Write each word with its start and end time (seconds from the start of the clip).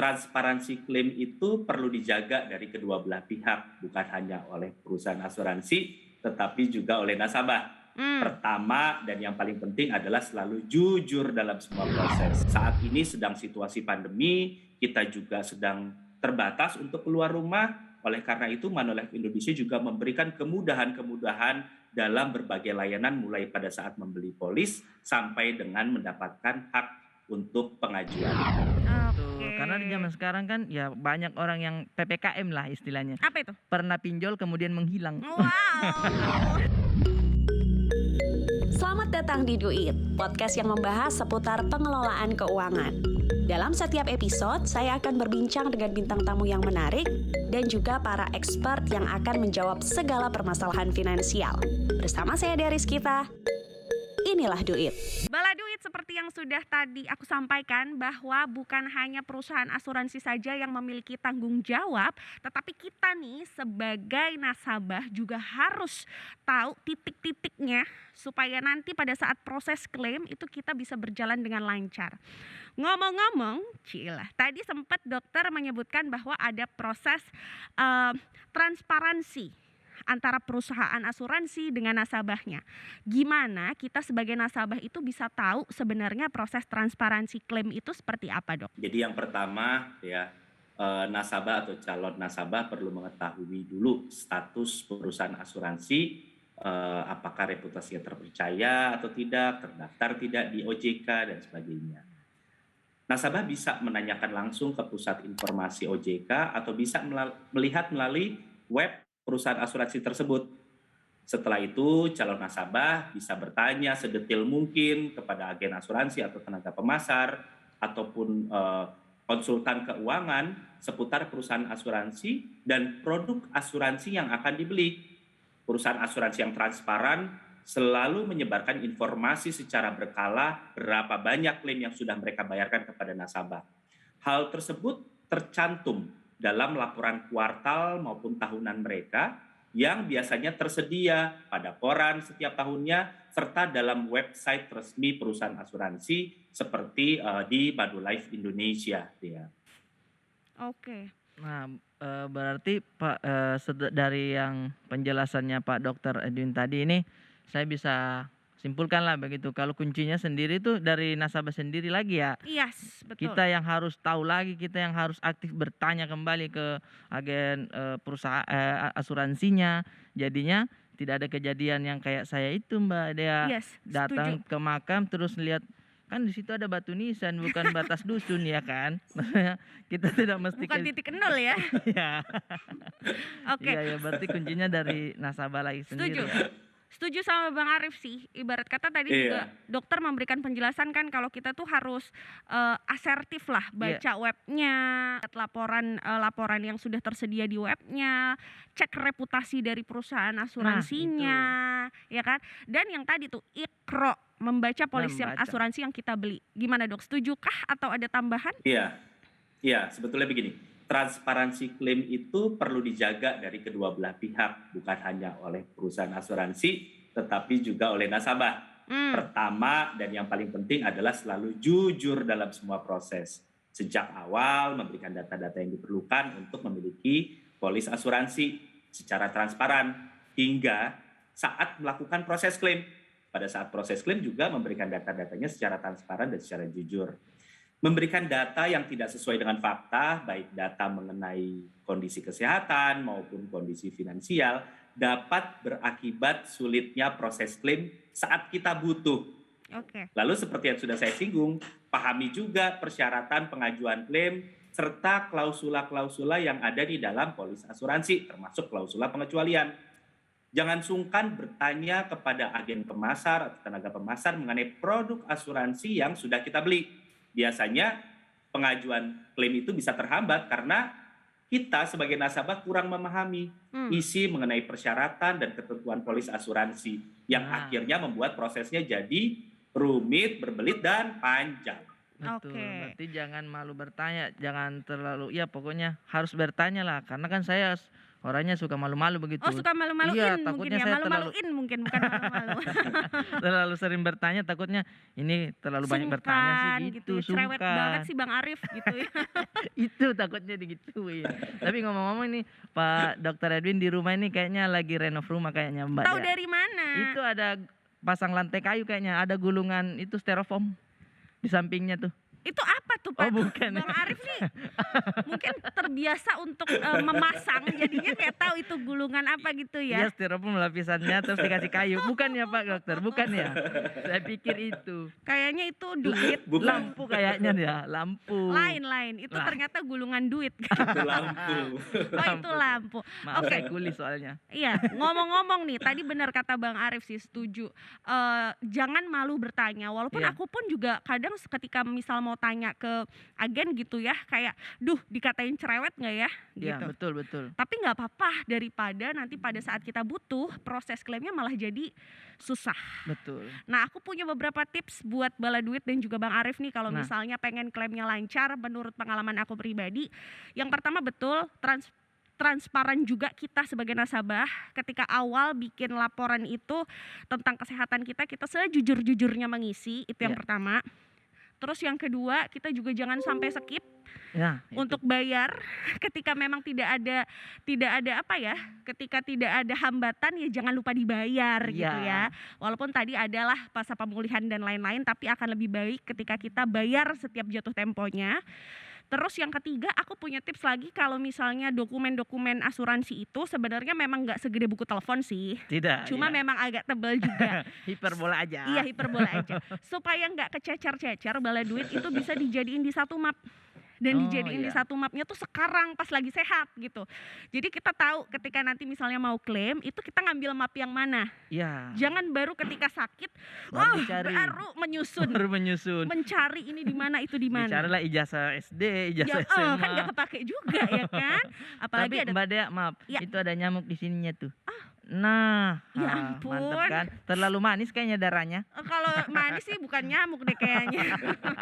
transparansi 0.00 0.88
klaim 0.88 1.12
itu 1.12 1.68
perlu 1.68 1.92
dijaga 1.92 2.48
dari 2.48 2.72
kedua 2.72 3.04
belah 3.04 3.20
pihak, 3.20 3.84
bukan 3.84 4.06
hanya 4.16 4.48
oleh 4.48 4.72
perusahaan 4.72 5.20
asuransi, 5.20 5.78
tetapi 6.24 6.72
juga 6.72 7.04
oleh 7.04 7.20
nasabah. 7.20 7.92
Hmm. 7.92 8.24
Pertama 8.24 9.04
dan 9.04 9.20
yang 9.20 9.36
paling 9.36 9.60
penting 9.60 9.92
adalah 9.92 10.24
selalu 10.24 10.64
jujur 10.64 11.36
dalam 11.36 11.60
semua 11.60 11.84
proses. 11.84 12.48
Saat 12.48 12.80
ini 12.80 13.04
sedang 13.04 13.36
situasi 13.36 13.84
pandemi, 13.84 14.56
kita 14.80 15.04
juga 15.12 15.44
sedang 15.44 15.92
terbatas 16.16 16.80
untuk 16.80 17.04
keluar 17.04 17.28
rumah. 17.28 18.00
Oleh 18.00 18.24
karena 18.24 18.48
itu, 18.48 18.72
Manulife 18.72 19.12
Indonesia 19.12 19.52
juga 19.52 19.84
memberikan 19.84 20.32
kemudahan-kemudahan 20.32 21.56
dalam 21.92 22.32
berbagai 22.32 22.72
layanan 22.72 23.20
mulai 23.20 23.44
pada 23.52 23.68
saat 23.68 24.00
membeli 24.00 24.32
polis 24.32 24.80
sampai 25.04 25.60
dengan 25.60 25.92
mendapatkan 25.92 26.72
hak 26.72 26.86
untuk 27.28 27.76
pengajuan. 27.76 28.32
Tuh, 28.32 29.09
Oke. 29.40 29.56
karena 29.56 29.80
di 29.80 29.86
zaman 29.88 30.10
sekarang 30.12 30.44
kan 30.44 30.60
ya 30.68 30.92
banyak 30.92 31.32
orang 31.40 31.58
yang 31.64 31.76
PPKM 31.96 32.48
lah 32.52 32.68
istilahnya. 32.68 33.16
Apa 33.24 33.40
itu? 33.40 33.52
Pernah 33.72 33.96
pinjol 33.96 34.36
kemudian 34.36 34.76
menghilang. 34.76 35.24
Wow. 35.24 35.40
Selamat 38.80 39.08
datang 39.12 39.48
di 39.48 39.56
Duit, 39.56 39.96
podcast 40.16 40.56
yang 40.60 40.68
membahas 40.68 41.12
seputar 41.12 41.64
pengelolaan 41.72 42.36
keuangan. 42.36 42.92
Dalam 43.48 43.74
setiap 43.74 44.06
episode, 44.06 44.68
saya 44.68 44.96
akan 45.00 45.18
berbincang 45.18 45.74
dengan 45.74 45.90
bintang 45.90 46.22
tamu 46.22 46.46
yang 46.46 46.62
menarik 46.62 47.08
dan 47.50 47.66
juga 47.66 47.98
para 47.98 48.30
expert 48.30 48.86
yang 48.92 49.04
akan 49.10 49.42
menjawab 49.42 49.82
segala 49.82 50.30
permasalahan 50.30 50.94
finansial. 50.94 51.58
Bersama 51.98 52.38
saya 52.38 52.54
Deris 52.54 52.86
kita, 52.86 53.26
inilah 54.28 54.62
Duit. 54.62 54.94
Bala 55.28 55.50
seperti 55.80 56.20
yang 56.20 56.28
sudah 56.28 56.60
tadi 56.68 57.08
aku 57.08 57.24
sampaikan 57.24 57.96
bahwa 57.96 58.44
bukan 58.44 58.84
hanya 58.92 59.24
perusahaan 59.24 59.68
asuransi 59.72 60.20
saja 60.20 60.52
yang 60.52 60.68
memiliki 60.76 61.16
tanggung 61.16 61.64
jawab, 61.64 62.12
tetapi 62.44 62.76
kita 62.76 63.16
nih 63.16 63.48
sebagai 63.48 64.36
nasabah 64.36 65.08
juga 65.08 65.40
harus 65.40 66.04
tahu 66.44 66.76
titik-titiknya 66.84 67.88
supaya 68.12 68.60
nanti 68.60 68.92
pada 68.92 69.16
saat 69.16 69.40
proses 69.40 69.88
klaim 69.88 70.28
itu 70.28 70.44
kita 70.44 70.76
bisa 70.76 71.00
berjalan 71.00 71.40
dengan 71.40 71.64
lancar. 71.64 72.20
Ngomong-ngomong, 72.76 73.64
Cila, 73.88 74.28
tadi 74.36 74.60
sempat 74.62 75.00
dokter 75.02 75.48
menyebutkan 75.48 76.06
bahwa 76.12 76.36
ada 76.36 76.68
proses 76.68 77.24
eh, 77.80 78.12
transparansi 78.52 79.69
antara 80.08 80.40
perusahaan 80.40 81.02
asuransi 81.04 81.72
dengan 81.74 82.00
nasabahnya. 82.00 82.62
Gimana 83.04 83.72
kita 83.76 84.00
sebagai 84.00 84.36
nasabah 84.36 84.80
itu 84.80 85.00
bisa 85.04 85.28
tahu 85.32 85.66
sebenarnya 85.72 86.28
proses 86.28 86.64
transparansi 86.68 87.44
klaim 87.44 87.74
itu 87.74 87.90
seperti 87.92 88.32
apa, 88.32 88.56
Dok? 88.56 88.72
Jadi 88.76 88.96
yang 89.02 89.12
pertama 89.12 89.98
ya 90.00 90.30
eh, 90.78 91.04
nasabah 91.08 91.66
atau 91.66 91.74
calon 91.80 92.14
nasabah 92.16 92.70
perlu 92.70 92.94
mengetahui 92.94 93.68
dulu 93.68 94.08
status 94.08 94.86
perusahaan 94.88 95.36
asuransi 95.36 96.00
eh, 96.60 97.02
apakah 97.08 97.56
reputasinya 97.56 98.04
terpercaya 98.04 98.96
atau 99.00 99.08
tidak, 99.12 99.64
terdaftar 99.64 100.10
tidak 100.20 100.44
di 100.52 100.60
OJK 100.64 101.08
dan 101.08 101.38
sebagainya. 101.40 102.00
Nasabah 103.10 103.42
bisa 103.42 103.82
menanyakan 103.82 104.30
langsung 104.30 104.70
ke 104.70 104.86
pusat 104.86 105.26
informasi 105.26 105.90
OJK 105.90 106.30
atau 106.30 106.70
bisa 106.78 107.02
melihat 107.50 107.90
melalui 107.90 108.38
web 108.70 109.02
perusahaan 109.24 109.60
asuransi 109.60 109.98
tersebut. 110.00 110.42
Setelah 111.24 111.62
itu, 111.62 112.10
calon 112.10 112.42
nasabah 112.42 113.14
bisa 113.14 113.38
bertanya 113.38 113.94
sedetil 113.94 114.42
mungkin 114.42 115.14
kepada 115.14 115.54
agen 115.54 115.78
asuransi 115.78 116.26
atau 116.26 116.42
tenaga 116.42 116.74
pemasar 116.74 117.38
ataupun 117.78 118.50
eh, 118.50 118.86
konsultan 119.30 119.86
keuangan 119.86 120.74
seputar 120.82 121.30
perusahaan 121.30 121.70
asuransi 121.70 122.64
dan 122.66 122.98
produk 123.06 123.46
asuransi 123.54 124.18
yang 124.18 124.26
akan 124.34 124.58
dibeli. 124.58 124.98
Perusahaan 125.62 126.02
asuransi 126.02 126.42
yang 126.42 126.50
transparan 126.50 127.30
selalu 127.62 128.26
menyebarkan 128.26 128.82
informasi 128.82 129.54
secara 129.54 129.94
berkala 129.94 130.74
berapa 130.74 131.14
banyak 131.22 131.62
klaim 131.62 131.86
yang 131.86 131.94
sudah 131.94 132.18
mereka 132.18 132.42
bayarkan 132.42 132.82
kepada 132.90 133.14
nasabah. 133.14 133.62
Hal 134.26 134.50
tersebut 134.50 135.06
tercantum 135.30 136.10
dalam 136.40 136.74
laporan 136.74 137.28
kuartal 137.28 138.00
maupun 138.00 138.40
tahunan 138.40 138.80
mereka 138.80 139.36
yang 139.70 140.08
biasanya 140.10 140.58
tersedia 140.58 141.46
pada 141.46 141.78
koran 141.78 142.18
setiap 142.24 142.58
tahunnya 142.58 143.30
serta 143.30 143.70
dalam 143.70 144.10
website 144.10 144.66
resmi 144.72 145.14
perusahaan 145.14 145.54
asuransi 145.54 146.50
seperti 146.50 147.22
eh, 147.22 147.42
di 147.46 147.70
Manulife 147.70 148.34
Indonesia 148.34 149.06
ya. 149.22 149.46
Oke. 150.66 151.14
Nah, 151.38 151.70
eh, 152.02 152.26
berarti 152.26 152.82
Pak 152.82 153.16
eh, 153.22 153.90
dari 153.94 154.34
yang 154.34 154.74
penjelasannya 154.90 155.62
Pak 155.62 155.78
Dokter 155.86 156.18
Edwin 156.26 156.50
tadi 156.50 156.82
ini 156.82 156.98
saya 157.46 157.62
bisa 157.62 158.26
simpulkan 158.60 159.02
lah 159.08 159.16
begitu. 159.16 159.56
Kalau 159.56 159.72
kuncinya 159.72 160.20
sendiri 160.20 160.60
tuh 160.60 160.78
dari 160.78 161.16
nasabah 161.16 161.50
sendiri 161.50 161.88
lagi 161.88 162.20
ya. 162.20 162.36
Yes, 162.44 163.00
betul. 163.08 163.32
Kita 163.32 163.48
yang 163.48 163.64
harus 163.64 163.96
tahu 163.96 164.22
lagi, 164.28 164.54
kita 164.60 164.84
yang 164.84 164.92
harus 164.92 165.16
aktif 165.24 165.50
bertanya 165.56 166.04
kembali 166.04 166.52
ke 166.52 166.66
agen 167.08 167.72
eh, 167.72 167.96
perusahaan 168.04 168.44
eh, 168.44 168.92
asuransinya. 168.92 169.82
Jadinya 170.12 170.68
tidak 171.00 171.24
ada 171.24 171.26
kejadian 171.32 171.80
yang 171.88 171.98
kayak 172.04 172.28
saya 172.28 172.52
itu 172.52 172.76
Mbak 172.76 173.08
Dea 173.16 173.48
yes, 173.48 173.64
datang 173.88 174.44
setuju. 174.44 174.48
ke 174.52 174.56
makam 174.60 175.08
terus 175.08 175.32
lihat 175.40 175.64
kan 176.10 176.26
di 176.26 176.34
situ 176.34 176.50
ada 176.50 176.66
batu 176.66 176.90
nisan 176.92 177.38
bukan 177.38 177.70
batas 177.70 178.02
dusun 178.02 178.42
ya 178.42 178.60
kan. 178.60 178.98
Kita 179.90 180.10
tidak 180.10 180.42
mesti 180.42 180.66
Bukan 180.66 180.82
titik 180.82 181.08
nol 181.14 181.38
ya. 181.38 181.54
ya. 181.96 182.20
Oke. 183.54 183.70
Iya 183.70 183.94
ya 183.94 183.96
berarti 184.02 184.26
kuncinya 184.26 184.66
dari 184.66 185.14
nasabah 185.14 185.62
lagi 185.62 185.86
sendiri. 185.86 186.18
Setuju. 186.18 186.24
ya. 186.26 186.69
Setuju 186.90 187.22
sama 187.22 187.54
Bang 187.54 187.70
Arif 187.70 187.94
sih. 187.96 188.26
Ibarat 188.34 188.66
kata 188.66 188.90
tadi 188.90 189.08
Iya. 189.08 189.22
juga 189.22 189.40
dokter 189.70 190.02
memberikan 190.02 190.42
penjelasan 190.42 190.90
kan 190.90 191.06
kalau 191.06 191.30
kita 191.30 191.54
tuh 191.54 191.64
harus 191.70 192.10
eh, 192.50 192.76
asertif 192.90 193.46
lah 193.46 193.62
Iya. 193.70 193.78
baca 194.02 194.12
webnya, 194.18 194.74
lihat 195.22 195.34
laporan 195.38 195.86
eh, 195.96 196.18
laporan 196.18 196.58
yang 196.60 196.76
sudah 196.76 196.98
tersedia 196.98 197.46
di 197.46 197.54
webnya, 197.56 198.34
cek 198.74 198.90
reputasi 198.90 199.62
dari 199.62 199.86
perusahaan 199.86 200.34
Nah, 200.34 200.44
asuransinya, 200.44 201.38
ya 202.10 202.22
kan? 202.22 202.42
Dan 202.66 202.90
yang 202.90 203.06
tadi 203.06 203.30
tuh 203.30 203.46
ikro 203.54 204.10
membaca 204.40 204.84
polis 204.88 205.14
yang 205.14 205.30
Membaca. 205.30 205.46
asuransi 205.46 205.78
yang 205.84 205.92
kita 205.92 206.16
beli. 206.16 206.42
Gimana 206.52 206.88
dok? 206.88 207.04
Setujukah 207.04 207.70
atau 207.70 207.92
ada 207.92 208.08
tambahan? 208.08 208.56
Iya, 208.64 208.98
iya 209.60 209.86
sebetulnya 209.92 210.26
begini. 210.26 210.69
Transparansi 210.90 211.78
klaim 211.78 212.02
itu 212.10 212.58
perlu 212.58 212.82
dijaga 212.82 213.38
dari 213.38 213.62
kedua 213.62 213.94
belah 213.94 214.10
pihak, 214.10 214.74
bukan 214.74 214.98
hanya 215.06 215.38
oleh 215.38 215.62
perusahaan 215.62 216.10
asuransi, 216.10 216.70
tetapi 217.14 217.62
juga 217.62 217.94
oleh 217.94 218.10
nasabah. 218.10 218.82
Hmm. 218.90 219.14
Pertama 219.14 219.94
dan 219.94 220.10
yang 220.10 220.26
paling 220.26 220.50
penting 220.50 220.82
adalah 220.82 221.14
selalu 221.14 221.62
jujur 221.62 222.26
dalam 222.26 222.50
semua 222.50 222.82
proses. 222.82 223.38
Sejak 223.70 224.10
awal 224.18 224.74
memberikan 224.74 225.14
data-data 225.14 225.62
yang 225.62 225.78
diperlukan 225.78 226.42
untuk 226.42 226.66
memiliki 226.66 227.38
polis 227.62 227.86
asuransi 227.86 228.58
secara 228.90 229.30
transparan 229.30 229.94
hingga 230.34 230.98
saat 231.30 231.78
melakukan 231.78 232.26
proses 232.26 232.58
klaim. 232.58 232.82
Pada 233.30 233.46
saat 233.46 233.70
proses 233.70 234.02
klaim 234.02 234.26
juga 234.26 234.50
memberikan 234.50 234.90
data-datanya 234.90 235.46
secara 235.46 235.78
transparan 235.78 236.34
dan 236.34 236.42
secara 236.42 236.66
jujur. 236.66 237.14
Memberikan 237.80 238.28
data 238.28 238.68
yang 238.68 238.84
tidak 238.84 239.08
sesuai 239.08 239.40
dengan 239.40 239.56
fakta, 239.56 240.20
baik 240.28 240.52
data 240.52 240.84
mengenai 240.92 241.64
kondisi 241.80 242.20
kesehatan 242.20 243.00
maupun 243.08 243.48
kondisi 243.48 243.88
finansial, 243.88 244.60
dapat 244.92 245.64
berakibat 245.64 246.44
sulitnya 246.44 247.16
proses 247.16 247.56
klaim 247.56 247.88
saat 248.12 248.52
kita 248.52 248.76
butuh. 248.76 249.24
Oke. 249.80 250.12
Lalu 250.12 250.34
seperti 250.36 250.64
yang 250.68 250.78
sudah 250.82 250.96
saya 251.00 251.14
singgung, 251.16 251.56
pahami 251.88 252.28
juga 252.28 252.76
persyaratan 252.76 253.48
pengajuan 253.48 254.04
klaim 254.04 254.44
serta 254.70 255.32
klausula-klausula 255.32 256.36
yang 256.36 256.60
ada 256.60 256.84
di 256.84 257.00
dalam 257.00 257.32
polis 257.32 257.64
asuransi, 257.64 258.28
termasuk 258.28 258.68
klausula 258.68 259.08
pengecualian. 259.08 259.72
Jangan 260.50 260.82
sungkan 260.82 261.38
bertanya 261.38 262.10
kepada 262.10 262.50
agen 262.52 262.82
pemasar 262.82 263.48
atau 263.48 263.60
tenaga 263.62 263.88
pemasar 263.88 264.34
mengenai 264.34 264.68
produk 264.82 265.22
asuransi 265.30 266.02
yang 266.02 266.18
sudah 266.18 266.42
kita 266.42 266.58
beli. 266.58 266.99
Biasanya 267.30 268.00
pengajuan 268.50 269.14
klaim 269.32 269.54
itu 269.56 269.70
bisa 269.70 269.94
terhambat 269.94 270.50
karena 270.50 270.90
kita 271.46 271.82
sebagai 271.82 272.14
nasabah 272.14 272.62
kurang 272.62 272.86
memahami 272.86 273.50
Hmm. 273.70 273.90
isi 273.90 274.26
mengenai 274.26 274.66
persyaratan 274.66 275.38
dan 275.38 275.50
ketentuan 275.54 276.02
polis 276.02 276.26
asuransi 276.26 276.98
yang 277.26 277.46
Nah. 277.46 277.66
akhirnya 277.66 278.02
membuat 278.02 278.34
prosesnya 278.34 278.82
jadi 278.82 279.38
rumit, 279.70 280.42
berbelit 280.42 280.82
dan 280.82 281.22
panjang. 281.22 281.78
Betul. 282.18 282.50
Oke. 282.52 282.58
Berarti 282.58 283.06
jangan 283.08 283.46
malu 283.46 283.72
bertanya, 283.72 284.34
jangan 284.36 284.82
terlalu 284.82 285.32
ya 285.32 285.46
pokoknya 285.46 286.02
harus 286.10 286.34
bertanya 286.34 286.82
lah 286.82 287.00
karena 287.06 287.26
kan 287.26 287.40
saya 287.40 287.78
orangnya 288.20 288.52
suka 288.52 288.76
malu-malu 288.76 289.16
begitu. 289.18 289.40
Oh 289.40 289.52
suka 289.52 289.72
malu-maluin 289.72 290.12
Iya, 290.12 290.36
mungkin 290.36 290.44
takutnya 290.44 290.68
ya, 290.70 290.78
saya 290.78 290.92
terlalu- 290.92 291.08
malu-maluin 291.08 291.46
mungkin 291.56 291.78
bukan 291.82 292.00
malu-malu. 292.00 292.58
terlalu 293.44 293.74
sering 293.74 294.02
bertanya 294.04 294.42
takutnya 294.44 294.80
ini 295.14 295.56
terlalu 295.58 295.86
banyak 295.88 296.08
bertanya 296.10 296.52
Sungkan 296.52 296.78
sih 296.78 296.90
gitu, 296.92 297.12
ya. 297.12 297.22
cerewet 297.24 297.56
sungkan. 297.56 297.76
banget 297.76 298.00
sih 298.04 298.14
Bang 298.14 298.30
Arif 298.30 298.60
gitu 298.66 298.92
ya. 298.92 299.08
itu 299.88 300.06
takutnya 300.12 300.54
digituin. 300.54 301.24
Tapi 301.56 301.76
ngomong-ngomong 301.80 302.26
ini 302.28 302.40
Pak 302.70 303.18
Dokter 303.18 303.56
Edwin 303.56 303.80
di 303.80 303.88
rumah 303.88 304.12
ini 304.12 304.28
kayaknya 304.28 304.68
lagi 304.68 304.94
renov 304.94 305.24
rumah 305.24 305.48
kayaknya 305.50 305.88
Mbak. 305.88 306.04
Tahu 306.04 306.18
ya. 306.18 306.24
dari 306.26 306.46
mana? 306.46 306.86
Itu 307.08 307.20
ada 307.20 307.56
pasang 308.00 308.32
lantai 308.32 308.60
kayu 308.60 308.84
kayaknya, 308.84 309.16
ada 309.18 309.36
gulungan 309.36 309.96
itu 309.96 310.16
styrofoam 310.16 310.72
di 311.40 311.48
sampingnya 311.48 311.96
tuh. 311.96 312.12
Itu 312.40 312.62
apa 312.62 312.94
tuh 312.98 313.12
Pak? 313.12 313.28
Oh, 313.28 313.44
bukan. 313.44 313.70
Bang 313.76 313.90
Arif 313.92 314.18
nih 314.18 314.40
mungkin 315.26 315.54
terbiasa 315.62 316.40
untuk 316.40 316.66
eh, 316.66 317.00
memasang 317.00 317.62
jadinya 317.70 318.12
kayak 318.12 318.34
tahu 318.34 318.54
itu 318.58 318.74
gulungan 318.80 319.24
apa 319.26 319.52
gitu 319.52 319.78
Iya 319.78 320.08
ya. 320.08 320.10
styrofoam 320.10 320.56
lapisannya 320.56 321.16
terus 321.20 321.38
dikasih 321.38 321.70
kayu. 321.70 321.96
Bukan 322.04 322.32
ya 322.32 322.44
Pak 322.44 322.62
Dokter, 322.64 322.96
bukan 322.98 323.28
ya. 323.30 323.48
Saya 324.00 324.20
pikir 324.20 324.56
itu. 324.58 325.12
Kayaknya 325.22 325.64
itu 325.68 325.88
duit 326.00 326.40
Bukan 326.44 326.66
Lampu 326.66 327.02
kayaknya 327.04 327.50
ya, 327.52 327.76
lampu. 327.84 328.50
lain-lain. 328.50 329.20
Itu 329.20 329.36
Lah. 329.36 329.44
ternyata 329.44 329.82
gulungan 329.82 330.26
duit. 330.26 330.54
itu 330.60 331.00
lampu. 331.02 331.76
oh 331.92 332.26
itu 332.30 332.50
lampu. 332.50 332.98
Maaf 333.22 333.42
Oke. 333.42 333.48
saya 333.50 333.62
kuli 333.66 333.90
soalnya. 333.90 334.32
Iya, 334.48 334.80
ngomong-ngomong 334.90 335.66
nih, 335.66 335.78
tadi 335.78 336.00
benar 336.02 336.30
kata 336.30 336.56
Bang 336.56 336.74
Arif 336.74 337.04
sih 337.04 337.18
setuju. 337.18 337.68
Eh, 338.02 338.50
jangan 338.64 339.04
malu 339.06 339.36
bertanya, 339.36 339.90
walaupun 339.90 340.20
Iya. 340.20 340.32
aku 340.32 340.44
pun 340.46 340.64
juga 340.66 341.00
kadang 341.02 341.36
ketika 341.36 341.82
misal 341.82 342.20
mau 342.20 342.29
tanya 342.36 342.74
ke 342.74 343.06
agen 343.34 343.72
gitu 343.74 343.98
ya, 343.98 344.14
kayak, 344.26 344.54
duh 344.78 344.98
dikatain 345.08 345.56
cerewet 345.56 345.94
nggak 345.96 346.16
ya, 346.16 346.30
Iya, 346.54 346.76
gitu. 346.76 346.84
betul 346.92 347.12
betul. 347.16 347.44
Tapi 347.54 347.74
nggak 347.80 347.94
apa-apa 347.96 348.44
daripada 348.44 349.06
nanti 349.14 349.34
pada 349.34 349.58
saat 349.58 349.80
kita 349.80 350.02
butuh 350.02 350.50
proses 350.60 351.00
klaimnya 351.00 351.32
malah 351.32 351.54
jadi 351.54 351.88
susah. 352.36 352.76
Betul. 353.06 353.48
Nah, 353.66 353.86
aku 353.86 354.00
punya 354.00 354.24
beberapa 354.24 354.64
tips 354.64 355.02
buat 355.02 355.32
Bala 355.36 355.60
Duit 355.60 355.82
dan 355.82 355.98
juga 355.98 356.16
Bang 356.16 356.32
Arif 356.32 356.58
nih 356.58 356.72
kalau 356.72 356.88
Nah. 356.92 357.02
misalnya 357.02 357.36
pengen 357.36 357.68
klaimnya 357.70 358.04
lancar 358.04 358.54
menurut 358.56 358.92
pengalaman 358.96 359.36
aku 359.40 359.56
pribadi. 359.56 360.08
Yang 360.52 360.68
pertama 360.72 361.00
betul 361.00 361.48
trans 361.60 361.88
transparan 362.40 363.04
juga 363.04 363.28
kita 363.36 363.68
sebagai 363.68 363.92
nasabah 363.92 364.48
ketika 364.72 365.04
awal 365.12 365.52
bikin 365.52 365.92
laporan 365.92 366.48
itu 366.48 366.88
tentang 367.28 367.52
kesehatan 367.60 368.00
kita 368.00 368.24
kita 368.24 368.48
sejujur-jujurnya 368.48 369.44
mengisi 369.44 370.08
itu 370.08 370.16
yang 370.24 370.32
Iya. 370.32 370.40
pertama. 370.40 370.80
Terus 371.60 371.78
yang 371.84 371.94
kedua 371.94 372.48
kita 372.48 372.72
juga 372.72 372.90
jangan 372.90 373.20
sampai 373.20 373.52
skip 373.52 373.84
Ya, 374.30 374.62
itu. 374.70 374.78
untuk 374.78 375.02
bayar 375.02 375.50
ketika 376.04 376.38
memang 376.38 376.62
tidak 376.62 376.86
ada 376.98 377.26
tidak 377.66 377.90
ada 377.98 378.22
apa 378.22 378.34
ya 378.38 378.54
ketika 378.86 379.18
tidak 379.22 379.50
ada 379.50 379.74
hambatan 379.74 380.32
ya 380.38 380.48
jangan 380.50 380.70
lupa 380.70 380.94
dibayar 380.94 381.58
gitu 381.66 381.82
Iya. 381.82 382.30
ya 382.30 382.34
walaupun 382.62 382.94
tadi 382.94 383.18
adalah 383.18 383.58
masa 383.74 383.98
pemulihan 383.98 384.42
dan 384.46 384.62
lain-lain 384.62 385.02
tapi 385.02 385.26
akan 385.26 385.58
lebih 385.58 385.70
baik 385.70 386.00
ketika 386.06 386.38
kita 386.38 386.62
bayar 386.62 387.10
setiap 387.18 387.46
jatuh 387.50 387.74
temponya 387.74 388.38
Terus 389.10 389.34
yang 389.42 389.50
ketiga, 389.50 389.90
aku 389.98 390.14
punya 390.14 390.38
tips 390.38 390.62
lagi 390.62 390.94
kalau 390.94 391.18
misalnya 391.18 391.74
dokumen-dokumen 391.74 392.62
asuransi 392.62 393.26
itu 393.26 393.42
sebenarnya 393.42 393.90
memang 393.90 394.22
nggak 394.22 394.38
segede 394.38 394.70
buku 394.70 394.86
telepon 394.86 395.18
sih, 395.18 395.58
tidak. 395.66 396.06
cuma 396.06 396.30
ya. 396.30 396.38
memang 396.38 396.54
agak 396.54 396.86
tebal 396.86 397.18
juga. 397.18 397.66
hiperbola 397.90 398.46
aja. 398.46 398.70
Iya 398.70 398.86
hiperbola 398.86 399.30
aja. 399.42 399.58
Supaya 399.82 400.30
nggak 400.30 400.54
kececer-cecer 400.54 401.42
bala 401.42 401.66
duit 401.66 401.90
itu 401.90 402.06
bisa 402.14 402.38
dijadiin 402.38 402.86
di 402.86 402.94
satu 402.94 403.18
map. 403.18 403.34
Dan 404.00 404.16
Oh, 404.16 404.20
dijadiin 404.24 404.64
di 404.64 404.72
iya. 404.72 404.74
satu 404.74 404.96
mapnya 404.96 405.22
tuh 405.22 405.36
sekarang 405.36 405.92
pas 405.92 406.08
lagi 406.08 406.32
sehat 406.32 406.72
gitu. 406.74 407.04
Jadi 407.52 407.68
kita 407.68 407.92
tahu 407.92 408.24
ketika 408.28 408.58
nanti 408.60 408.82
misalnya 408.82 409.16
mau 409.16 409.36
klaim 409.36 409.76
itu 409.80 410.00
kita 410.00 410.24
ngambil 410.24 410.56
map 410.56 410.72
yang 410.72 410.88
mana. 410.88 411.28
Iya. 411.46 411.92
Jangan 411.94 412.32
baru 412.32 412.56
ketika 412.56 412.88
sakit, 412.88 413.28
Baru 413.68 414.00
dicari. 414.00 414.32
baru 414.32 414.72
menyusun, 414.74 415.28
Baru 415.28 415.46
menyusun. 415.46 416.08
mencari 416.08 416.64
ini 416.64 416.80
di 416.80 416.96
mana 416.96 417.20
itu 417.20 417.36
di 417.36 417.52
mana. 417.52 417.68
Dicarilah 417.68 418.00
ijazah 418.00 418.56
SD, 418.58 418.82
Ya, 419.12 419.28
ijazah 419.28 419.44
eh, 419.44 419.46
SMA. 419.46 419.76
kan 419.76 419.88
gak 419.92 420.06
kepake 420.10 420.38
juga 420.42 420.80
ya 420.82 421.04
kan. 421.20 421.44
Apalagi 421.78 422.08
Tapi 422.10 422.24
ada 422.24 422.32
Mbak 422.32 422.46
Dea, 422.48 422.66
maaf, 422.66 422.94
Ya. 423.04 423.20
itu 423.20 423.36
ada 423.36 423.52
nyamuk 423.52 423.84
di 423.84 423.94
sininya 423.94 424.32
tuh. 424.32 424.48
Nah, 425.10 425.82
Ya 425.90 426.06
ah, 426.06 426.38
ampun. 426.38 426.54
mantep 426.54 426.86
kan? 426.86 427.06
Terlalu 427.26 427.58
manis 427.58 427.90
kayaknya 427.90 428.14
darahnya. 428.16 428.62
eh, 428.70 428.84
kalau 428.86 429.10
manis 429.28 429.66
sih 429.66 429.74
bukan 429.76 430.06
nyamuk 430.06 430.40
deh 430.40 430.54
kayaknya. 430.54 431.02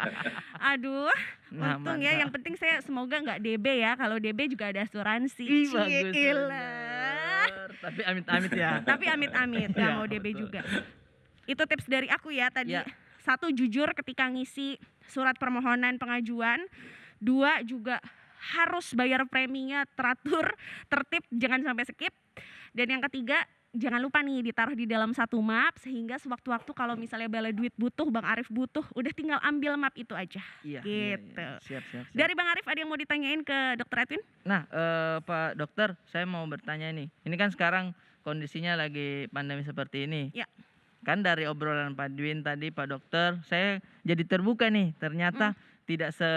Aduh, 0.69 1.09
Nah, 1.49 1.81
untung 1.81 1.97
ya. 1.97 2.13
mantap. 2.13 2.28
Yang 2.29 2.37
penting 2.45 2.55
saya 2.61 2.77
semoga 2.85 3.17
nggak 3.17 3.41
DB 3.41 3.65
ya. 3.81 3.97
Kalau 3.97 4.21
DB 4.21 4.53
juga 4.53 4.69
ada 4.69 4.85
asuransi. 4.85 5.41
Ih, 5.49 5.65
bagus. 5.73 6.13
bener. 6.13 7.67
Tapi 7.81 8.01
amit-amit 8.05 8.51
ya. 8.53 8.71
Tapi 8.93 9.05
amit-amit 9.09 9.73
nggak 9.73 9.89
Iya, 9.89 9.97
mau 9.97 10.05
DB 10.05 10.25
betul. 10.29 10.41
juga. 10.45 10.61
Itu 11.49 11.65
tips 11.65 11.89
dari 11.89 12.05
aku 12.05 12.29
ya 12.29 12.53
tadi. 12.53 12.77
Ya. 12.77 12.85
Satu 13.25 13.49
jujur 13.49 13.89
ketika 13.97 14.29
ngisi 14.29 14.77
surat 15.09 15.41
permohonan 15.41 15.97
pengajuan. 15.97 16.69
Dua 17.17 17.65
juga 17.65 17.97
harus 18.53 18.93
bayar 18.93 19.25
preminya 19.25 19.89
teratur, 19.97 20.53
tertib, 20.85 21.25
jangan 21.33 21.65
sampai 21.65 21.83
skip. 21.89 22.13
Dan 22.77 22.93
yang 22.93 23.01
ketiga, 23.09 23.41
jangan 23.69 24.01
lupa 24.01 24.19
nih 24.19 24.41
ditaruh 24.41 24.73
di 24.73 24.89
dalam 24.89 25.13
satu 25.13 25.37
map 25.39 25.77
sehingga 25.77 26.17
sewaktu-waktu 26.17 26.71
kalau 26.73 26.97
misalnya 26.97 27.29
bala 27.29 27.53
duit 27.53 27.73
butuh, 27.75 28.09
Bang 28.09 28.25
Arif 28.25 28.49
butuh, 28.49 28.81
udah 28.93 29.11
tinggal 29.13 29.37
ambil 29.39 29.77
map 29.77 29.93
itu 29.93 30.11
aja. 30.11 30.41
Iya, 30.61 30.81
iya, 30.81 31.17
Gitu. 31.17 31.37
iya. 31.37 31.49
Siap, 31.61 31.61
siap, 31.61 31.83
siap. 31.87 32.05
Dari 32.11 32.33
Bang 32.33 32.49
Arif 32.49 32.65
ada 32.65 32.77
yang 32.77 32.89
mau 32.89 32.97
ditanyain 32.97 33.41
ke 33.41 33.57
Dokter 33.77 33.97
Edwin? 34.03 34.21
Nah, 34.41 34.65
eh, 34.65 35.17
Pak 35.21 35.49
Dokter, 35.55 35.93
saya 36.05 36.25
mau 36.25 36.41
bertanya 36.45 36.89
nih. 36.89 37.07
Ini 37.23 37.35
kan 37.37 37.49
sekarang 37.49 37.93
kondisinya 38.21 38.73
lagi 38.73 39.29
pandemi 39.29 39.61
seperti 39.61 40.09
ini. 40.09 40.33
Ya. 40.33 40.49
Kan 40.99 41.21
dari 41.21 41.45
obrolan 41.45 41.93
Pak 41.93 42.11
Dwin 42.11 42.41
tadi, 42.41 42.73
Pak 42.73 42.87
Dokter, 42.89 43.39
saya 43.45 43.79
jadi 44.01 44.23
terbuka 44.25 44.67
nih. 44.67 44.97
Ternyata 44.97 45.53
tidak 45.85 46.11
se 46.11 46.27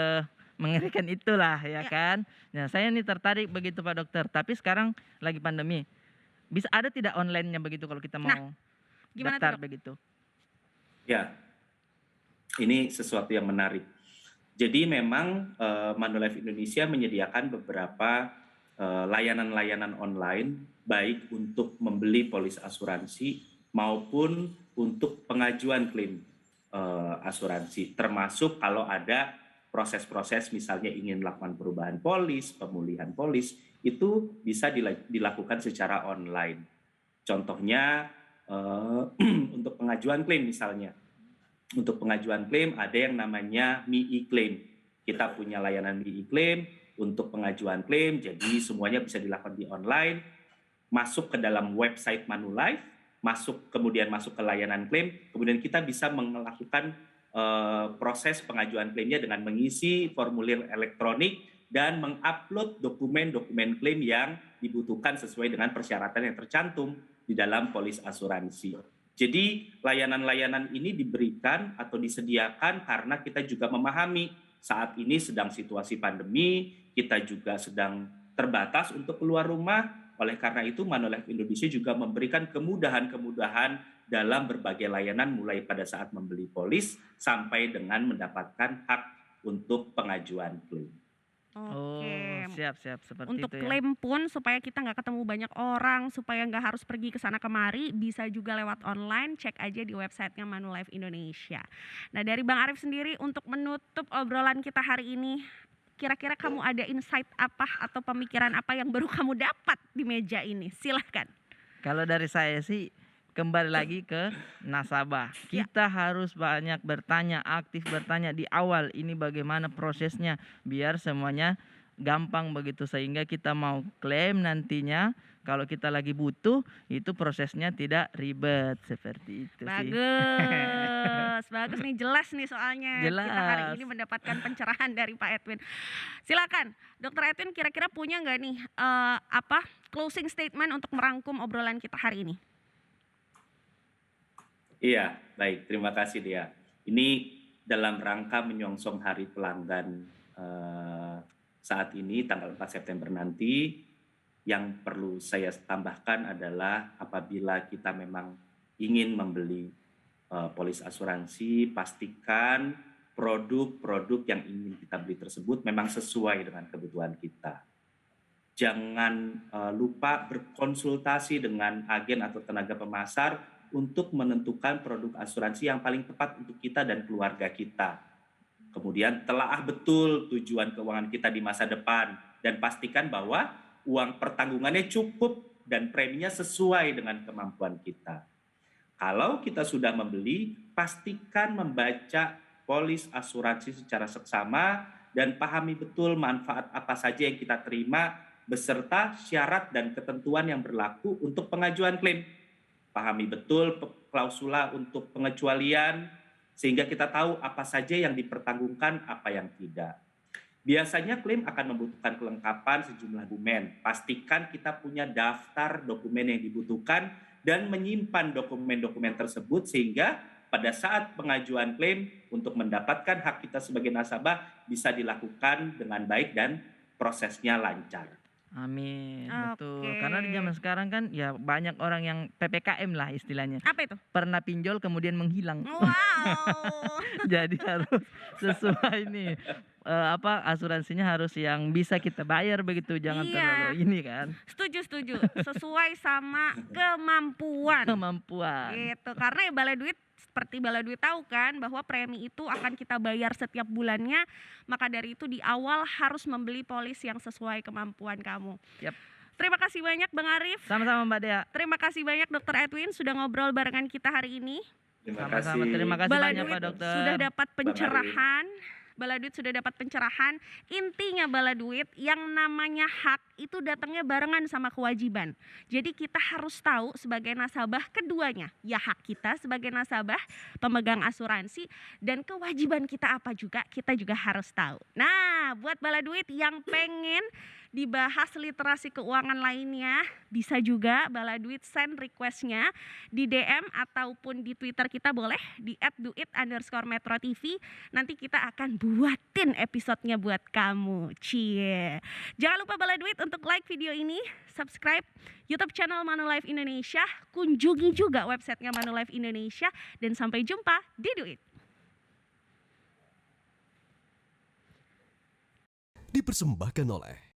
mengerikan 0.55 1.03
itulah 1.09 1.57
ya, 1.59 1.81
Ya. 1.81 1.89
kan. 1.89 2.17
Nah, 2.53 2.69
saya 2.69 2.87
nih 2.87 3.03
tertarik 3.03 3.49
begitu 3.49 3.81
Pak 3.81 3.95
Dokter. 3.97 4.23
Tapi 4.29 4.53
sekarang 4.53 4.93
lagi 5.19 5.41
pandemi. 5.41 5.83
Bisa 6.53 6.69
ada 6.69 6.93
tidak 6.93 7.17
online-nya 7.17 7.57
begitu 7.57 7.89
kalau 7.89 7.97
kita 7.97 8.21
mau 8.21 8.29
Nah, 8.29 8.53
Gimana 9.17 9.37
tuh, 9.37 9.41
daftar 9.41 9.53
Dok? 9.57 9.61
begitu? 9.65 9.91
Ya, 11.09 11.33
ini 12.61 12.93
sesuatu 12.93 13.33
yang 13.33 13.49
menarik. 13.49 13.81
Jadi 14.53 14.85
memang 14.85 15.57
eh, 15.57 15.93
Manulife 15.97 16.37
Indonesia 16.37 16.85
menyediakan 16.85 17.49
beberapa 17.57 18.29
eh, 18.77 19.05
layanan-layanan 19.09 19.97
online, 19.97 20.77
baik 20.85 21.33
untuk 21.33 21.81
membeli 21.81 22.29
polis 22.29 22.61
asuransi 22.61 23.41
maupun 23.73 24.53
untuk 24.77 25.25
pengajuan 25.25 25.89
klaim 25.89 26.21
eh, 26.69 27.15
asuransi, 27.25 27.97
termasuk 27.97 28.61
kalau 28.61 28.85
ada 28.85 29.42
proses-proses 29.73 30.53
misalnya 30.53 30.93
ingin 30.93 31.17
melakukan 31.17 31.57
perubahan 31.57 31.97
polis, 31.97 32.53
pemulihan 32.53 33.09
polis, 33.17 33.57
itu 33.81 34.37
bisa 34.45 34.69
dila- 34.69 35.09
dilakukan 35.09 35.57
secara 35.65 36.05
online. 36.05 36.61
Contohnya 37.25 38.05
eh, 38.45 39.01
untuk 39.57 39.81
pengajuan 39.81 40.21
klaim 40.29 40.45
misalnya. 40.45 40.93
Untuk 41.73 41.97
pengajuan 41.97 42.45
klaim 42.45 42.77
ada 42.77 42.93
yang 42.93 43.17
namanya 43.17 43.81
MII 43.89 44.29
Claim. 44.29 44.61
Kita 45.01 45.33
punya 45.33 45.57
layanan 45.57 46.05
MII 46.05 46.29
Claim 46.29 46.69
untuk 47.01 47.33
pengajuan 47.33 47.81
klaim, 47.81 48.21
jadi 48.21 48.61
semuanya 48.61 49.01
bisa 49.01 49.17
dilakukan 49.17 49.57
di 49.57 49.65
online. 49.65 50.21
Masuk 50.93 51.33
ke 51.33 51.41
dalam 51.41 51.73
website 51.73 52.29
Manulife, 52.29 52.85
masuk 53.25 53.73
kemudian 53.73 54.13
masuk 54.13 54.37
ke 54.37 54.45
layanan 54.45 54.85
klaim, 54.85 55.17
kemudian 55.33 55.57
kita 55.57 55.81
bisa 55.81 56.13
melakukan 56.13 56.93
proses 57.97 58.45
pengajuan 58.45 58.93
klaimnya 58.93 59.17
dengan 59.17 59.41
mengisi 59.41 60.13
formulir 60.13 60.69
elektronik 60.69 61.65
dan 61.65 61.97
mengupload 61.97 62.77
dokumen-dokumen 62.77 63.81
klaim 63.81 63.99
yang 64.05 64.37
dibutuhkan 64.61 65.17
sesuai 65.17 65.49
dengan 65.57 65.73
persyaratan 65.73 66.29
yang 66.29 66.37
tercantum 66.37 66.93
di 67.25 67.33
dalam 67.33 67.73
polis 67.73 67.97
asuransi. 68.05 68.77
Jadi 69.13 69.73
layanan-layanan 69.81 70.73
ini 70.73 70.93
diberikan 70.93 71.73
atau 71.77 71.97
disediakan 71.97 72.85
karena 72.85 73.21
kita 73.21 73.41
juga 73.45 73.69
memahami 73.69 74.29
saat 74.61 74.97
ini 75.01 75.17
sedang 75.17 75.49
situasi 75.49 75.97
pandemi, 75.97 76.73
kita 76.93 77.21
juga 77.25 77.57
sedang 77.57 78.05
terbatas 78.37 78.93
untuk 78.93 79.21
keluar 79.21 79.49
rumah. 79.49 80.13
Oleh 80.21 80.37
karena 80.37 80.61
itu 80.61 80.85
Manulife 80.85 81.29
Indonesia 81.29 81.65
juga 81.65 81.97
memberikan 81.97 82.45
kemudahan-kemudahan 82.49 83.92
dalam 84.07 84.45
berbagai 84.49 84.87
layanan 84.87 85.35
mulai 85.35 85.63
pada 85.63 85.87
saat 85.87 86.11
membeli 86.11 86.47
polis 86.49 86.99
sampai 87.17 87.71
dengan 87.71 88.03
mendapatkan 88.07 88.87
hak 88.87 89.01
untuk 89.47 89.91
pengajuan 89.95 90.59
klaim. 90.67 90.91
Oh, 91.53 92.01
Oke. 92.01 92.49
siap, 92.57 92.81
siap 92.81 93.05
seperti 93.05 93.29
Untuk 93.29 93.53
itu 93.53 93.61
ya. 93.61 93.69
klaim 93.69 93.93
pun 93.93 94.25
supaya 94.25 94.57
kita 94.57 94.81
nggak 94.81 95.05
ketemu 95.05 95.21
banyak 95.21 95.51
orang, 95.53 96.09
supaya 96.09 96.41
nggak 96.49 96.73
harus 96.73 96.81
pergi 96.81 97.13
ke 97.13 97.21
sana 97.21 97.37
kemari, 97.37 97.93
bisa 97.93 98.25
juga 98.33 98.57
lewat 98.57 98.81
online. 98.81 99.37
Cek 99.37 99.61
aja 99.61 99.81
di 99.85 99.93
websitenya 99.93 100.49
Manulife 100.49 100.89
Indonesia. 100.89 101.61
Nah 102.09 102.25
dari 102.25 102.41
Bang 102.41 102.57
Arif 102.57 102.81
sendiri 102.81 103.21
untuk 103.21 103.45
menutup 103.45 104.09
obrolan 104.09 104.65
kita 104.65 104.81
hari 104.81 105.13
ini, 105.13 105.45
kira-kira 105.93 106.33
kamu 106.33 106.57
ada 106.57 106.89
insight 106.89 107.29
apa 107.37 107.69
atau 107.85 108.01
pemikiran 108.01 108.49
apa 108.57 108.73
yang 108.73 108.89
baru 108.89 109.05
kamu 109.05 109.37
dapat 109.37 109.77
di 109.93 110.01
meja 110.01 110.41
ini? 110.41 110.73
Silahkan. 110.73 111.29
Kalau 111.85 112.01
dari 112.01 112.25
saya 112.25 112.65
sih 112.65 112.89
kembali 113.33 113.73
lagi 113.73 114.05
ke 114.05 114.29
nasabah. 114.61 115.33
Ya. 115.49 115.65
Kita 115.65 115.89
harus 115.89 116.37
banyak 116.37 116.79
bertanya, 116.85 117.41
aktif 117.41 117.81
bertanya 117.89 118.29
di 118.31 118.45
awal 118.53 118.93
ini 118.93 119.17
bagaimana 119.17 119.67
prosesnya 119.73 120.37
biar 120.61 121.01
semuanya 121.01 121.57
gampang 121.97 122.53
begitu 122.53 122.89
sehingga 122.89 123.25
kita 123.25 123.53
mau 123.53 123.85
klaim 124.01 124.41
nantinya 124.41 125.13
kalau 125.43 125.67
kita 125.67 125.91
lagi 125.91 126.15
butuh 126.15 126.63
itu 126.87 127.11
prosesnya 127.11 127.69
tidak 127.75 128.09
ribet 128.15 128.79
seperti 128.87 129.45
itu 129.45 129.61
sih. 129.61 129.67
Bagus, 129.67 131.43
bagus 131.57 131.79
nih 131.83 131.95
jelas 131.99 132.27
nih 132.31 132.47
soalnya 132.47 133.03
kita 133.03 133.41
hari 133.43 133.63
Jelas. 133.67 133.75
ini 133.75 133.85
mendapatkan 133.85 134.35
pencerahan 134.39 134.89
dari 134.99 135.13
Pak 135.19 135.29
Edwin. 135.43 135.59
Silakan, 136.23 136.71
Dokter 136.97 137.35
Edwin 137.35 137.51
kira-kira 137.51 137.91
punya 137.91 138.23
nggak 138.23 138.39
nih 138.39 138.55
eh, 138.63 139.17
apa 139.19 139.59
closing 139.91 140.31
statement 140.31 140.71
untuk 140.71 140.95
merangkum 140.95 141.43
obrolan 141.43 141.77
kita 141.77 141.99
hari 141.99 142.23
ini? 142.23 142.52
Iya, 144.83 145.15
baik. 145.39 145.71
Terima 145.71 145.95
kasih 145.95 146.19
dia. 146.19 146.51
Ini 146.83 147.31
dalam 147.63 148.03
rangka 148.03 148.43
menyongsong 148.43 148.99
Hari 148.99 149.31
Pelanggan 149.31 150.11
eh, 150.35 151.17
saat 151.63 151.95
ini 151.95 152.27
tanggal 152.27 152.51
4 152.51 152.67
September 152.67 153.07
nanti 153.07 153.79
yang 154.43 154.83
perlu 154.83 155.23
saya 155.23 155.55
tambahkan 155.55 156.35
adalah 156.35 156.99
apabila 156.99 157.63
kita 157.71 157.95
memang 157.95 158.35
ingin 158.75 159.15
membeli 159.15 159.71
eh, 160.27 160.49
polis 160.51 160.83
asuransi, 160.83 161.71
pastikan 161.71 162.75
produk-produk 163.15 164.27
yang 164.27 164.43
ingin 164.43 164.75
kita 164.83 164.99
beli 164.99 165.15
tersebut 165.15 165.63
memang 165.63 165.87
sesuai 165.87 166.51
dengan 166.51 166.67
kebutuhan 166.67 167.15
kita. 167.23 167.63
Jangan 168.59 169.47
eh, 169.47 169.71
lupa 169.71 170.27
berkonsultasi 170.27 171.39
dengan 171.39 171.87
agen 171.87 172.19
atau 172.19 172.43
tenaga 172.43 172.75
pemasar 172.75 173.52
untuk 173.73 174.13
menentukan 174.13 174.85
produk 174.85 175.17
asuransi 175.17 175.67
yang 175.67 175.81
paling 175.81 176.05
tepat 176.05 176.37
untuk 176.37 176.61
kita 176.61 176.85
dan 176.85 177.03
keluarga 177.09 177.49
kita. 177.49 177.99
Kemudian 178.69 179.25
telaah 179.25 179.65
betul 179.65 180.29
tujuan 180.29 180.73
keuangan 180.73 181.09
kita 181.09 181.29
di 181.33 181.41
masa 181.41 181.65
depan 181.65 182.13
dan 182.41 182.61
pastikan 182.61 183.09
bahwa 183.09 183.49
uang 183.85 184.21
pertanggungannya 184.21 184.89
cukup 184.89 185.61
dan 185.65 185.89
preminya 185.89 186.29
sesuai 186.29 186.93
dengan 186.97 187.21
kemampuan 187.25 187.81
kita. 187.81 188.25
Kalau 188.97 189.41
kita 189.41 189.65
sudah 189.65 189.91
membeli, 189.91 190.55
pastikan 190.73 191.57
membaca 191.57 192.39
polis 192.63 193.09
asuransi 193.11 193.83
secara 193.83 194.07
seksama 194.07 194.87
dan 195.11 195.35
pahami 195.37 195.77
betul 195.77 196.15
manfaat 196.15 196.71
apa 196.73 196.95
saja 196.97 197.27
yang 197.27 197.37
kita 197.37 197.61
terima 197.61 198.17
beserta 198.43 199.15
syarat 199.15 199.71
dan 199.71 199.95
ketentuan 199.95 200.49
yang 200.49 200.59
berlaku 200.59 201.15
untuk 201.23 201.47
pengajuan 201.47 201.99
klaim 201.99 202.23
pahami 202.93 203.25
betul 203.25 203.81
klausula 204.13 204.69
untuk 204.71 205.09
pengecualian 205.11 206.07
sehingga 206.53 206.85
kita 206.85 207.09
tahu 207.09 207.41
apa 207.41 207.65
saja 207.65 207.97
yang 207.97 208.13
dipertanggungkan, 208.13 209.09
apa 209.09 209.33
yang 209.33 209.49
tidak. 209.57 209.97
Biasanya 210.63 211.19
klaim 211.19 211.43
akan 211.43 211.75
membutuhkan 211.75 212.15
kelengkapan 212.15 212.79
sejumlah 212.87 213.27
dokumen. 213.27 213.83
Pastikan 213.83 214.47
kita 214.47 214.79
punya 214.79 215.03
daftar 215.03 215.83
dokumen 215.83 216.31
yang 216.31 216.39
dibutuhkan 216.39 217.11
dan 217.43 217.67
menyimpan 217.67 218.31
dokumen-dokumen 218.31 219.19
tersebut 219.19 219.67
sehingga 219.67 220.23
pada 220.47 220.71
saat 220.71 221.19
pengajuan 221.19 221.75
klaim 221.75 222.07
untuk 222.31 222.55
mendapatkan 222.55 223.19
hak 223.19 223.43
kita 223.43 223.59
sebagai 223.59 223.91
nasabah 223.91 224.63
bisa 224.63 224.95
dilakukan 224.95 225.75
dengan 225.75 226.07
baik 226.07 226.31
dan 226.31 226.63
prosesnya 226.95 227.59
lancar. 227.59 228.22
Amin, 228.53 229.25
betul. 229.33 229.81
Karena 229.97 230.21
di 230.21 230.29
zaman 230.29 230.53
sekarang 230.53 230.87
kan 230.93 231.03
ya 231.09 231.33
banyak 231.33 231.73
orang 231.81 232.05
yang 232.05 232.19
PPKM 232.37 232.93
lah 232.93 233.09
istilahnya. 233.09 233.57
Apa 233.65 233.89
itu? 233.89 233.97
Pernah 234.13 234.45
pinjol 234.45 234.77
kemudian 234.77 235.17
menghilang. 235.17 235.65
Wow. 235.65 237.01
Jadi 237.33 237.57
harus 237.65 238.01
sesuai 238.37 239.09
nih 239.09 239.33
eh, 239.83 240.07
apa 240.11 240.41
asuransinya 240.45 241.03
harus 241.05 241.31
yang 241.33 241.69
bisa 241.69 241.95
kita 241.97 242.23
bayar 242.23 242.59
begitu, 242.61 242.95
jangan 242.97 243.23
Iya. 243.23 243.33
terlalu 243.33 243.75
ini 243.79 243.99
kan 243.99 244.27
setuju, 244.45 244.79
setuju. 244.81 245.15
Sesuai 245.43 245.95
sama 245.95 246.55
kemampuan. 246.71 247.85
kemampuan. 247.85 248.71
Gitu. 248.71 249.11
Karena 249.13 249.41
ya 249.43 249.51
balai 249.51 249.75
duit 249.75 249.97
seperti 250.15 250.57
balai 250.57 250.81
duit 250.81 250.97
tahu 250.97 251.21
kan 251.23 251.59
bahwa 251.59 251.83
premi 251.83 252.25
itu 252.25 252.41
akan 252.43 252.73
kita 252.73 252.97
bayar 252.97 253.33
setiap 253.33 253.65
bulannya, 253.65 254.25
maka 254.65 254.89
dari 254.89 255.13
itu 255.13 255.27
di 255.27 255.37
awal 255.39 255.85
harus 255.85 256.25
membeli 256.25 256.63
polis 256.63 256.97
yang 256.99 257.19
sesuai 257.19 257.61
kemampuan 257.61 258.17
kamu. 258.17 258.57
Yap. 258.81 258.95
Terima 259.33 259.57
kasih 259.57 259.81
banyak 259.81 260.09
Bang 260.09 260.29
Arif. 260.29 260.61
Sama-sama 260.65 261.05
Mbak 261.05 261.19
Dea. 261.19 261.41
Terima 261.49 261.77
kasih 261.77 262.01
banyak 262.01 262.29
Dokter 262.29 262.65
Edwin 262.65 262.93
sudah 262.93 263.13
ngobrol 263.13 263.49
barengan 263.49 263.85
kita 263.85 264.09
hari 264.09 264.37
ini. 264.37 264.61
Terima 265.01 265.25
Sama-sama. 265.27 265.65
kasih. 265.65 265.73
Terima 265.73 265.95
kasih 265.97 266.11
Balai 266.13 266.29
banyak 266.31 266.45
duit 266.45 266.53
Pak 266.53 266.61
Dokter. 266.63 266.93
sudah 266.95 267.15
dapat 267.19 267.47
Arif. 267.53 268.45
Baladuit 268.95 269.33
sudah 269.33 269.51
dapat 269.53 269.73
pencerahan. 269.77 270.37
Intinya 270.69 271.25
Baladuit 271.29 271.89
yang 271.97 272.19
namanya 272.33 272.85
hak 272.85 273.21
itu 273.41 273.59
datangnya 273.59 274.05
barengan 274.05 274.45
sama 274.45 274.69
kewajiban. 274.69 275.33
Jadi 275.67 275.93
kita 275.93 276.21
harus 276.21 276.61
tahu 276.61 276.93
sebagai 276.93 277.33
nasabah 277.33 277.83
keduanya. 277.89 278.53
Ya 278.61 278.77
hak 278.77 279.01
kita 279.03 279.37
sebagai 279.41 279.73
nasabah, 279.73 280.19
pemegang 280.61 281.01
asuransi 281.01 281.65
dan 281.99 282.21
kewajiban 282.21 282.85
kita 282.85 283.17
apa 283.17 283.33
juga 283.33 283.65
kita 283.69 283.97
juga 283.97 284.13
harus 284.13 284.49
tahu. 284.53 284.77
Nah, 284.93 285.57
buat 285.57 285.77
Baladuit 285.81 286.29
yang 286.29 286.61
pengen 286.65 287.25
dibahas 287.73 288.29
literasi 288.37 288.93
keuangan 288.93 289.41
lainnya, 289.41 290.05
bisa 290.29 290.61
juga 290.61 291.09
Baladuit 291.09 291.65
send 291.65 291.97
requestnya 291.97 292.69
di 293.09 293.25
DM 293.25 293.65
ataupun 293.73 294.45
di 294.45 294.53
Twitter 294.53 294.85
kita 294.85 295.09
boleh 295.09 295.41
di 295.57 295.73
@duit 295.97 296.29
underscore 296.37 296.85
metro 296.85 297.17
TV. 297.17 297.57
Nanti 297.89 298.13
kita 298.13 298.45
akan 298.53 298.77
buatin 298.77 299.57
episodenya 299.57 300.21
buat 300.21 300.45
kamu. 300.53 301.17
Cie. 301.17 301.97
Jangan 302.37 302.57
lupa 302.61 302.77
bala 302.77 302.95
duit 302.95 303.17
untuk 303.17 303.41
like 303.49 303.65
video 303.65 303.89
ini, 303.89 304.21
subscribe 304.53 305.03
YouTube 305.49 305.73
channel 305.73 306.05
Manulife 306.05 306.45
Indonesia, 306.45 307.03
kunjungi 307.33 307.91
juga 307.97 308.29
websitenya 308.29 308.69
Manulife 308.69 309.09
Indonesia, 309.11 309.67
dan 309.97 310.13
sampai 310.13 310.45
jumpa 310.45 310.77
di 310.95 311.11
Duit. 311.17 311.41
dipersembahkan 316.13 316.87
oleh 316.93 317.32